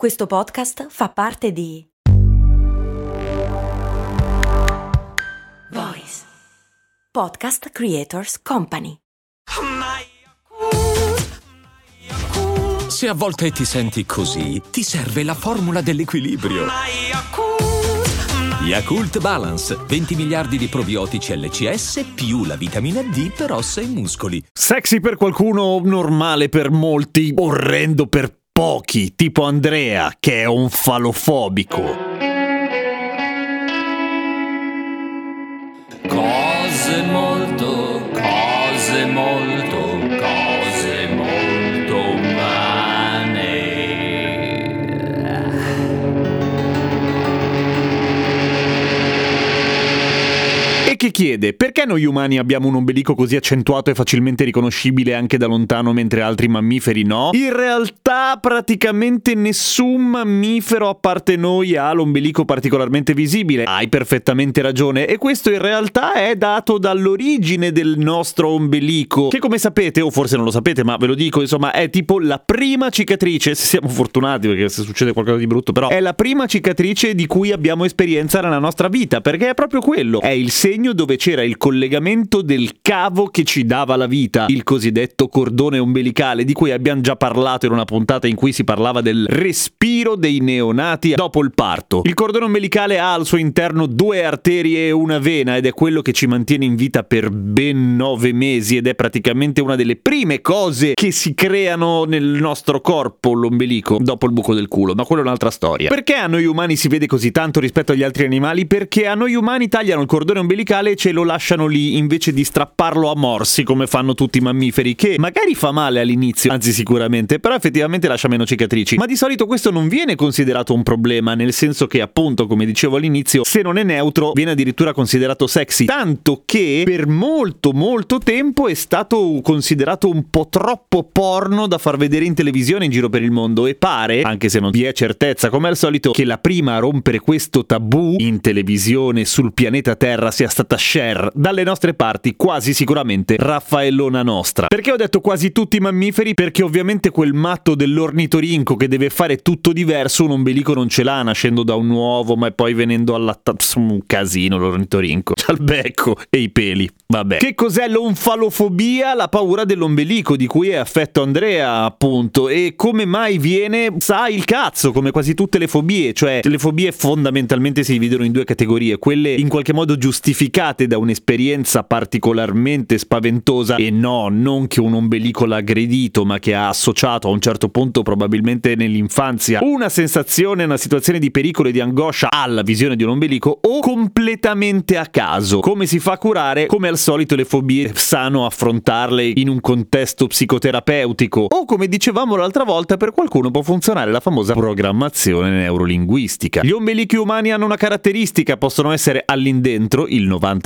Questo 0.00 0.26
podcast 0.26 0.86
fa 0.88 1.10
parte 1.10 1.52
di 1.52 1.86
Voice 5.72 6.22
Podcast 7.10 7.68
Creators 7.68 8.40
Company. 8.40 8.96
Se 12.88 13.08
a 13.08 13.12
volte 13.12 13.50
ti 13.50 13.66
senti 13.66 14.06
così, 14.06 14.62
ti 14.70 14.82
serve 14.82 15.22
la 15.22 15.34
formula 15.34 15.82
dell'equilibrio. 15.82 16.64
Yakult 18.62 19.20
Balance, 19.20 19.76
20 19.86 20.14
miliardi 20.14 20.56
di 20.56 20.68
probiotici 20.68 21.36
LCS 21.36 22.12
più 22.14 22.46
la 22.46 22.56
vitamina 22.56 23.02
D 23.02 23.34
per 23.34 23.52
ossa 23.52 23.82
e 23.82 23.86
muscoli. 23.86 24.42
Sexy 24.50 24.98
per 25.00 25.16
qualcuno, 25.16 25.78
normale 25.84 26.48
per 26.48 26.70
molti, 26.70 27.34
orrendo 27.36 28.06
per 28.06 28.39
pochi, 28.60 29.14
tipo 29.14 29.44
Andrea, 29.44 30.14
che 30.20 30.42
è 30.42 30.44
un 30.44 30.68
falofobico. 30.68 31.96
Cose 36.06 37.02
molto, 37.10 38.06
cose 38.12 39.06
molto, 39.06 39.69
chiede, 51.20 51.52
perché 51.52 51.84
noi 51.84 52.06
umani 52.06 52.38
abbiamo 52.38 52.66
un 52.68 52.76
ombelico 52.76 53.14
così 53.14 53.36
accentuato 53.36 53.90
e 53.90 53.94
facilmente 53.94 54.42
riconoscibile 54.42 55.12
anche 55.12 55.36
da 55.36 55.44
lontano 55.44 55.92
mentre 55.92 56.22
altri 56.22 56.48
mammiferi 56.48 57.02
no? 57.02 57.28
In 57.34 57.54
realtà 57.54 58.38
praticamente 58.40 59.34
nessun 59.34 60.00
mammifero 60.00 60.88
a 60.88 60.94
parte 60.94 61.36
noi 61.36 61.76
ha 61.76 61.92
l'ombelico 61.92 62.46
particolarmente 62.46 63.12
visibile. 63.12 63.64
Hai 63.64 63.90
perfettamente 63.90 64.62
ragione 64.62 65.06
e 65.06 65.18
questo 65.18 65.50
in 65.50 65.58
realtà 65.58 66.14
è 66.14 66.36
dato 66.36 66.78
dall'origine 66.78 67.70
del 67.70 67.96
nostro 67.98 68.48
ombelico, 68.48 69.28
che 69.28 69.40
come 69.40 69.58
sapete, 69.58 70.00
o 70.00 70.08
forse 70.08 70.36
non 70.36 70.46
lo 70.46 70.50
sapete 70.50 70.82
ma 70.84 70.96
ve 70.96 71.06
lo 71.06 71.14
dico, 71.14 71.42
insomma 71.42 71.72
è 71.72 71.90
tipo 71.90 72.18
la 72.18 72.38
prima 72.38 72.88
cicatrice, 72.88 73.54
se 73.54 73.66
siamo 73.66 73.88
fortunati 73.88 74.48
perché 74.48 74.70
se 74.70 74.84
succede 74.84 75.12
qualcosa 75.12 75.36
di 75.36 75.46
brutto 75.46 75.72
però, 75.72 75.90
è 75.90 76.00
la 76.00 76.14
prima 76.14 76.46
cicatrice 76.46 77.14
di 77.14 77.26
cui 77.26 77.52
abbiamo 77.52 77.84
esperienza 77.84 78.40
nella 78.40 78.58
nostra 78.58 78.88
vita, 78.88 79.20
perché 79.20 79.50
è 79.50 79.54
proprio 79.54 79.82
quello, 79.82 80.22
è 80.22 80.28
il 80.28 80.50
segno 80.50 80.94
dove 80.94 81.08
c'era 81.16 81.42
il 81.42 81.56
collegamento 81.56 82.42
del 82.42 82.78
cavo 82.82 83.26
che 83.26 83.44
ci 83.44 83.64
dava 83.64 83.96
la 83.96 84.06
vita, 84.06 84.46
il 84.48 84.62
cosiddetto 84.62 85.28
cordone 85.28 85.78
ombelicale, 85.78 86.44
di 86.44 86.52
cui 86.52 86.70
abbiamo 86.70 87.00
già 87.00 87.16
parlato 87.16 87.66
in 87.66 87.72
una 87.72 87.84
puntata 87.84 88.26
in 88.26 88.34
cui 88.34 88.52
si 88.52 88.64
parlava 88.64 89.00
del 89.00 89.26
respiro 89.28 90.16
dei 90.16 90.40
neonati 90.40 91.14
dopo 91.14 91.42
il 91.42 91.52
parto. 91.54 92.02
Il 92.04 92.14
cordone 92.14 92.44
ombelicale 92.46 92.98
ha 92.98 93.14
al 93.14 93.26
suo 93.26 93.38
interno 93.38 93.86
due 93.86 94.24
arterie 94.24 94.88
e 94.88 94.90
una 94.90 95.18
vena 95.18 95.56
ed 95.56 95.66
è 95.66 95.72
quello 95.72 96.02
che 96.02 96.12
ci 96.12 96.26
mantiene 96.26 96.64
in 96.64 96.76
vita 96.76 97.02
per 97.02 97.30
ben 97.30 97.96
nove 97.96 98.32
mesi 98.32 98.76
ed 98.76 98.86
è 98.86 98.94
praticamente 98.94 99.60
una 99.60 99.76
delle 99.76 99.96
prime 99.96 100.40
cose 100.40 100.92
che 100.94 101.10
si 101.10 101.34
creano 101.34 102.04
nel 102.04 102.24
nostro 102.24 102.80
corpo, 102.80 103.32
l'ombelico, 103.32 103.98
dopo 104.00 104.26
il 104.26 104.32
buco 104.32 104.54
del 104.54 104.68
culo, 104.68 104.94
ma 104.94 105.04
quella 105.04 105.22
è 105.22 105.24
un'altra 105.24 105.50
storia. 105.50 105.88
Perché 105.88 106.14
a 106.14 106.26
noi 106.26 106.44
umani 106.44 106.76
si 106.76 106.88
vede 106.88 107.06
così 107.06 107.30
tanto 107.30 107.60
rispetto 107.60 107.92
agli 107.92 108.02
altri 108.02 108.24
animali? 108.24 108.66
Perché 108.66 109.06
a 109.06 109.14
noi 109.14 109.34
umani 109.34 109.68
tagliano 109.68 110.00
il 110.00 110.06
cordone 110.06 110.40
ombelicale 110.40 110.90
e 110.90 110.96
ce 111.00 111.12
lo 111.12 111.24
lasciano 111.24 111.66
lì 111.66 111.96
invece 111.96 112.30
di 112.30 112.44
strapparlo 112.44 113.10
a 113.10 113.16
morsi 113.16 113.62
come 113.62 113.86
fanno 113.86 114.12
tutti 114.12 114.36
i 114.36 114.42
mammiferi, 114.42 114.94
che 114.94 115.14
magari 115.18 115.54
fa 115.54 115.72
male 115.72 115.98
all'inizio, 115.98 116.52
anzi 116.52 116.72
sicuramente, 116.74 117.38
però 117.38 117.54
effettivamente 117.54 118.06
lascia 118.06 118.28
meno 118.28 118.44
cicatrici. 118.44 118.96
Ma 118.96 119.06
di 119.06 119.16
solito 119.16 119.46
questo 119.46 119.70
non 119.70 119.88
viene 119.88 120.14
considerato 120.14 120.74
un 120.74 120.82
problema, 120.82 121.32
nel 121.32 121.54
senso 121.54 121.86
che 121.86 122.02
appunto, 122.02 122.46
come 122.46 122.66
dicevo 122.66 122.96
all'inizio, 122.96 123.44
se 123.44 123.62
non 123.62 123.78
è 123.78 123.82
neutro 123.82 124.32
viene 124.32 124.50
addirittura 124.50 124.92
considerato 124.92 125.46
sexy, 125.46 125.86
tanto 125.86 126.42
che 126.44 126.82
per 126.84 127.06
molto 127.06 127.72
molto 127.72 128.18
tempo 128.18 128.68
è 128.68 128.74
stato 128.74 129.40
considerato 129.42 130.06
un 130.06 130.28
po' 130.28 130.48
troppo 130.50 131.08
porno 131.10 131.66
da 131.66 131.78
far 131.78 131.96
vedere 131.96 132.26
in 132.26 132.34
televisione 132.34 132.84
in 132.84 132.90
giro 132.90 133.08
per 133.08 133.22
il 133.22 133.30
mondo 133.30 133.66
e 133.66 133.74
pare, 133.74 134.20
anche 134.20 134.50
se 134.50 134.60
non 134.60 134.70
vi 134.70 134.84
è 134.84 134.92
certezza 134.92 135.48
come 135.48 135.68
al 135.68 135.78
solito, 135.78 136.10
che 136.10 136.26
la 136.26 136.36
prima 136.36 136.74
a 136.74 136.78
rompere 136.78 137.20
questo 137.20 137.64
tabù 137.64 138.16
in 138.18 138.42
televisione 138.42 139.24
sul 139.24 139.54
pianeta 139.54 139.96
Terra 139.96 140.30
sia 140.30 140.48
stata 140.50 140.76
Cher, 140.80 141.30
dalle 141.34 141.62
nostre 141.62 141.92
parti 141.92 142.34
quasi 142.36 142.72
sicuramente 142.72 143.36
Raffaellona 143.38 144.22
nostra. 144.22 144.66
Perché 144.66 144.90
ho 144.90 144.96
detto 144.96 145.20
quasi 145.20 145.52
tutti 145.52 145.76
i 145.76 145.78
mammiferi? 145.78 146.32
Perché 146.32 146.62
ovviamente 146.62 147.10
quel 147.10 147.34
matto 147.34 147.74
dell'ornitorinco 147.74 148.76
che 148.76 148.88
deve 148.88 149.10
fare 149.10 149.36
tutto 149.36 149.72
diverso 149.72 150.24
un 150.24 150.32
ombelico 150.32 150.72
non 150.72 150.88
ce 150.88 151.02
l'ha 151.02 151.22
nascendo 151.22 151.62
da 151.64 151.74
un 151.74 151.90
uovo 151.90 152.34
ma 152.34 152.50
poi 152.50 152.72
venendo 152.72 153.14
allattato, 153.14 153.58
un 153.76 154.00
casino 154.06 154.56
l'ornitorinco, 154.56 155.34
c'ha 155.36 155.52
il 155.52 155.62
becco 155.62 156.16
e 156.30 156.38
i 156.38 156.48
peli. 156.48 156.88
Vabbè. 157.08 157.36
Che 157.36 157.54
cos'è 157.54 157.86
l'onfalofobia? 157.86 159.14
La 159.14 159.28
paura 159.28 159.64
dell'ombelico 159.64 160.34
di 160.34 160.46
cui 160.46 160.70
è 160.70 160.76
affetto 160.76 161.22
Andrea, 161.22 161.84
appunto. 161.84 162.48
E 162.48 162.72
come 162.74 163.04
mai 163.04 163.36
viene? 163.36 163.96
Sa 163.98 164.28
il 164.28 164.44
cazzo, 164.44 164.92
come 164.92 165.10
quasi 165.10 165.34
tutte 165.34 165.58
le 165.58 165.66
fobie. 165.66 166.14
Cioè, 166.14 166.40
le 166.42 166.58
fobie 166.58 166.90
fondamentalmente 166.92 167.82
si 167.82 167.92
dividono 167.92 168.24
in 168.24 168.32
due 168.32 168.44
categorie. 168.44 168.98
Quelle 168.98 169.34
in 169.34 169.48
qualche 169.48 169.74
modo 169.74 169.98
giustificate 169.98 170.69
da 170.86 170.98
un'esperienza 170.98 171.82
particolarmente 171.84 172.98
spaventosa. 172.98 173.76
E 173.76 173.90
no, 173.90 174.28
non 174.28 174.66
che 174.66 174.80
un 174.80 174.94
ombelico 174.94 175.44
l'ha 175.44 175.56
aggredito, 175.56 176.24
ma 176.24 176.38
che 176.38 176.54
ha 176.54 176.68
associato 176.68 177.28
a 177.28 177.30
un 177.30 177.40
certo 177.40 177.68
punto, 177.68 178.02
probabilmente 178.02 178.74
nell'infanzia, 178.74 179.60
una 179.62 179.88
sensazione, 179.88 180.64
una 180.64 180.76
situazione 180.76 181.18
di 181.18 181.30
pericolo 181.30 181.68
e 181.68 181.72
di 181.72 181.80
angoscia 181.80 182.28
alla 182.30 182.62
visione 182.62 182.96
di 182.96 183.02
un 183.02 183.10
ombelico, 183.10 183.58
o 183.62 183.80
completamente 183.80 184.96
a 184.96 185.06
caso. 185.06 185.60
Come 185.60 185.86
si 185.86 185.98
fa 185.98 186.12
a 186.12 186.18
curare? 186.18 186.66
Come 186.66 186.88
al 186.88 186.98
solito 186.98 187.34
le 187.34 187.44
fobie 187.44 187.92
sano 187.94 188.46
affrontarle 188.46 189.32
in 189.36 189.48
un 189.48 189.60
contesto 189.60 190.26
psicoterapeutico 190.26 191.46
o 191.48 191.64
come 191.64 191.88
dicevamo 191.88 192.36
l'altra 192.36 192.64
volta 192.64 192.96
per 192.96 193.12
qualcuno 193.12 193.50
può 193.50 193.62
funzionare 193.62 194.10
la 194.10 194.20
famosa 194.20 194.54
programmazione 194.54 195.50
neurolinguistica. 195.50 196.62
Gli 196.62 196.70
ombelichi 196.70 197.16
umani 197.16 197.52
hanno 197.52 197.64
una 197.64 197.76
caratteristica, 197.76 198.56
possono 198.56 198.92
essere 198.92 199.22
all'indentro 199.24 200.06
il 200.06 200.28
90% 200.28 200.59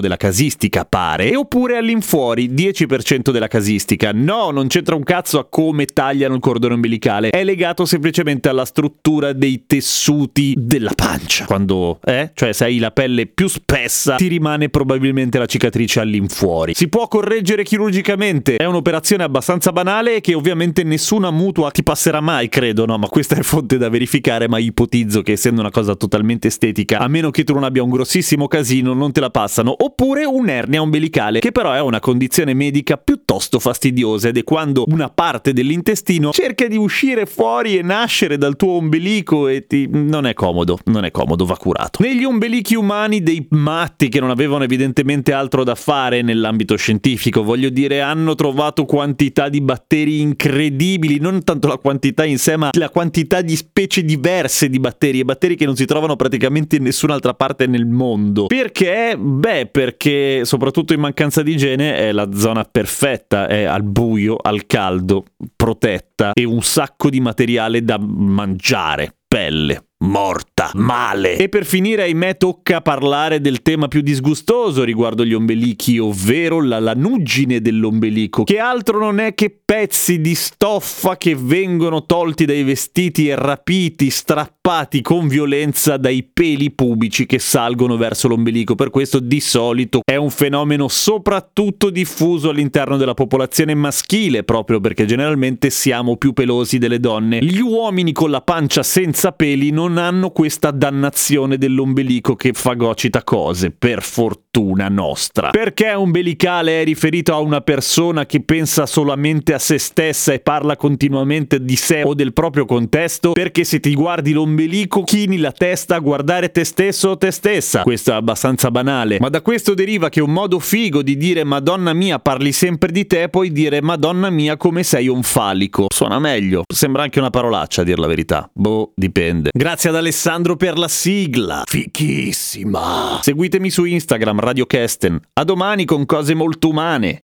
della 0.00 0.16
casistica 0.16 0.84
pare, 0.84 1.36
oppure 1.36 1.76
all'infuori 1.76 2.50
10% 2.50 3.30
della 3.30 3.48
casistica. 3.48 4.10
No, 4.12 4.50
non 4.50 4.66
c'entra 4.66 4.94
un 4.94 5.02
cazzo 5.02 5.38
a 5.38 5.46
come 5.48 5.86
tagliano 5.86 6.34
il 6.34 6.40
cordone 6.40 6.74
ombelicale, 6.74 7.30
è 7.30 7.44
legato 7.44 7.84
semplicemente 7.84 8.48
alla 8.48 8.64
struttura 8.64 9.32
dei 9.32 9.64
tessuti 9.66 10.54
della 10.56 10.92
pancia. 10.94 11.44
Quando, 11.46 11.98
eh? 12.04 12.30
Cioè 12.34 12.52
se 12.52 12.64
hai 12.64 12.78
la 12.78 12.90
pelle 12.90 13.26
più 13.26 13.48
spessa 13.48 14.16
ti 14.16 14.28
rimane 14.28 14.68
probabilmente 14.68 15.38
la 15.38 15.46
cicatrice 15.46 16.00
all'infuori. 16.00 16.74
Si 16.74 16.88
può 16.88 17.08
correggere 17.08 17.62
chirurgicamente, 17.62 18.56
è 18.56 18.64
un'operazione 18.64 19.22
abbastanza 19.22 19.72
banale 19.72 20.20
che 20.20 20.34
ovviamente 20.34 20.82
nessuna 20.82 21.30
mutua 21.30 21.70
ti 21.70 21.82
passerà 21.82 22.20
mai, 22.20 22.48
credo, 22.48 22.84
no? 22.84 22.98
Ma 22.98 23.08
questa 23.08 23.36
è 23.36 23.42
fonte 23.42 23.78
da 23.78 23.88
verificare, 23.88 24.48
ma 24.48 24.58
ipotizzo 24.58 25.22
che 25.22 25.32
essendo 25.32 25.60
una 25.60 25.70
cosa 25.70 25.94
totalmente 25.94 26.48
estetica, 26.48 26.98
a 26.98 27.08
meno 27.08 27.30
che 27.30 27.44
tu 27.44 27.54
non 27.54 27.64
abbia 27.64 27.82
un 27.82 27.90
grossissimo 27.90 28.48
casino, 28.48 28.92
non 28.94 29.12
te 29.12 29.20
la 29.20 29.27
passano. 29.30 29.74
Oppure 29.78 30.24
un'ernia 30.24 30.80
ombelicale, 30.80 31.40
che 31.40 31.52
però 31.52 31.72
è 31.72 31.80
una 31.80 32.00
condizione 32.00 32.54
medica 32.54 32.96
piuttosto 32.96 33.58
fastidiosa 33.58 34.28
ed 34.28 34.36
è 34.36 34.44
quando 34.44 34.84
una 34.88 35.08
parte 35.08 35.52
dell'intestino 35.52 36.30
cerca 36.32 36.66
di 36.66 36.76
uscire 36.76 37.26
fuori 37.26 37.76
e 37.76 37.82
nascere 37.82 38.38
dal 38.38 38.56
tuo 38.56 38.72
ombelico 38.72 39.48
e 39.48 39.66
ti... 39.66 39.88
non 39.90 40.26
è 40.26 40.34
comodo, 40.34 40.78
non 40.84 41.04
è 41.04 41.10
comodo, 41.10 41.44
va 41.44 41.56
curato. 41.56 42.02
Negli 42.02 42.24
ombelichi 42.24 42.74
umani 42.74 43.22
dei 43.22 43.46
matti 43.50 44.08
che 44.08 44.20
non 44.20 44.30
avevano 44.30 44.64
evidentemente 44.64 45.32
altro 45.32 45.64
da 45.64 45.74
fare 45.74 46.22
nell'ambito 46.22 46.76
scientifico, 46.76 47.42
voglio 47.42 47.68
dire, 47.68 48.00
hanno 48.00 48.34
trovato 48.34 48.84
quantità 48.84 49.48
di 49.48 49.60
batteri 49.60 50.20
incredibili, 50.20 51.18
non 51.18 51.42
tanto 51.44 51.68
la 51.68 51.76
quantità 51.76 52.24
in 52.24 52.38
sé, 52.38 52.56
ma 52.56 52.70
la 52.72 52.90
quantità 52.90 53.40
di 53.40 53.56
specie 53.56 54.04
diverse 54.04 54.68
di 54.68 54.78
batteri, 54.78 55.20
e 55.20 55.24
batteri 55.24 55.56
che 55.56 55.64
non 55.64 55.76
si 55.76 55.84
trovano 55.84 56.16
praticamente 56.16 56.76
in 56.76 56.84
nessun'altra 56.84 57.34
parte 57.34 57.66
nel 57.66 57.86
mondo. 57.86 58.46
Perché? 58.46 59.17
Beh, 59.18 59.66
perché 59.66 60.44
soprattutto 60.44 60.92
in 60.92 61.00
mancanza 61.00 61.42
di 61.42 61.52
igiene 61.52 61.96
è 61.96 62.12
la 62.12 62.32
zona 62.32 62.64
perfetta, 62.64 63.48
è 63.48 63.64
al 63.64 63.82
buio, 63.82 64.36
al 64.36 64.66
caldo, 64.66 65.24
protetta 65.56 66.32
e 66.32 66.44
un 66.44 66.62
sacco 66.62 67.10
di 67.10 67.20
materiale 67.20 67.82
da 67.82 67.98
mangiare, 67.98 69.14
pelle, 69.26 69.88
morte 69.98 70.57
brutta, 70.58 70.70
male. 70.74 71.36
E 71.36 71.48
per 71.48 71.64
finire, 71.64 72.02
ahimè, 72.02 72.36
tocca 72.36 72.80
parlare 72.80 73.40
del 73.40 73.62
tema 73.62 73.86
più 73.88 74.00
disgustoso 74.00 74.82
riguardo 74.82 75.24
gli 75.24 75.32
ombelichi, 75.32 75.98
ovvero 75.98 76.60
la 76.62 76.80
lanuggine 76.80 77.60
dell'ombelico, 77.60 78.44
che 78.44 78.58
altro 78.58 78.98
non 78.98 79.20
è 79.20 79.34
che 79.34 79.56
pezzi 79.64 80.20
di 80.20 80.34
stoffa 80.34 81.16
che 81.16 81.36
vengono 81.36 82.04
tolti 82.06 82.44
dai 82.44 82.64
vestiti 82.64 83.28
e 83.28 83.36
rapiti, 83.36 84.10
strappati 84.10 85.00
con 85.02 85.28
violenza 85.28 85.96
dai 85.96 86.28
peli 86.30 86.70
pubici 86.70 87.26
che 87.26 87.38
salgono 87.38 87.96
verso 87.96 88.28
l'ombelico. 88.28 88.74
Per 88.74 88.90
questo 88.90 89.20
di 89.20 89.40
solito 89.40 90.00
è 90.04 90.16
un 90.16 90.30
fenomeno 90.30 90.88
soprattutto 90.88 91.90
diffuso 91.90 92.48
all'interno 92.50 92.96
della 92.96 93.14
popolazione 93.14 93.74
maschile, 93.74 94.42
proprio 94.42 94.80
perché 94.80 95.04
generalmente 95.04 95.70
siamo 95.70 96.16
più 96.16 96.32
pelosi 96.32 96.78
delle 96.78 97.00
donne. 97.00 97.38
Gli 97.40 97.60
uomini 97.60 98.12
con 98.12 98.30
la 98.30 98.40
pancia 98.40 98.82
senza 98.82 99.32
peli 99.32 99.70
non 99.70 99.98
hanno 99.98 100.30
questa 100.48 100.70
dannazione 100.70 101.58
dell'ombelico 101.58 102.34
che 102.34 102.54
fagocita 102.54 103.22
cose, 103.22 103.70
per 103.70 104.00
fortuna 104.02 104.47
nostra. 104.62 105.50
Perché 105.50 105.94
ombelicale 105.94 106.80
è 106.80 106.84
riferito 106.84 107.32
a 107.32 107.38
una 107.38 107.60
persona 107.60 108.26
che 108.26 108.40
pensa 108.40 108.86
solamente 108.86 109.54
a 109.54 109.58
se 109.58 109.78
stessa 109.78 110.32
e 110.32 110.40
parla 110.40 110.76
continuamente 110.76 111.62
di 111.62 111.76
sé 111.76 112.02
o 112.02 112.14
del 112.14 112.32
proprio 112.32 112.64
contesto? 112.64 113.32
Perché 113.32 113.64
se 113.64 113.80
ti 113.80 113.94
guardi 113.94 114.32
l'ombelico 114.32 115.02
chini 115.04 115.38
la 115.38 115.52
testa 115.52 115.96
a 115.96 115.98
guardare 115.98 116.50
te 116.50 116.64
stesso 116.64 117.10
o 117.10 117.18
te 117.18 117.30
stessa. 117.30 117.82
Questo 117.82 118.12
è 118.12 118.14
abbastanza 118.14 118.70
banale, 118.70 119.18
ma 119.20 119.28
da 119.28 119.42
questo 119.42 119.74
deriva 119.74 120.08
che 120.08 120.20
un 120.20 120.32
modo 120.32 120.58
figo 120.58 121.02
di 121.02 121.16
dire 121.16 121.44
Madonna 121.44 121.92
mia 121.92 122.18
parli 122.18 122.52
sempre 122.52 122.90
di 122.90 123.06
te, 123.06 123.28
puoi 123.28 123.52
dire 123.52 123.80
Madonna 123.80 124.30
mia 124.30 124.56
come 124.56 124.82
sei 124.82 125.08
un 125.08 125.22
falico. 125.22 125.86
Suona 125.88 126.18
meglio. 126.18 126.62
Sembra 126.72 127.02
anche 127.02 127.18
una 127.18 127.30
parolaccia 127.30 127.82
a 127.82 127.84
dir 127.84 127.98
la 127.98 128.06
verità. 128.06 128.50
Boh, 128.52 128.92
dipende. 128.94 129.50
Grazie 129.52 129.90
ad 129.90 129.96
Alessandro 129.96 130.56
per 130.56 130.78
la 130.78 130.88
sigla. 130.88 131.62
Fichissima. 131.66 133.18
Seguitemi 133.22 133.70
su 133.70 133.84
Instagram 133.84 134.40
Radio 134.48 134.64
Kesten. 134.64 135.20
A 135.34 135.44
domani 135.44 135.84
con 135.84 136.06
cose 136.06 136.32
molto 136.32 136.70
umane. 136.70 137.27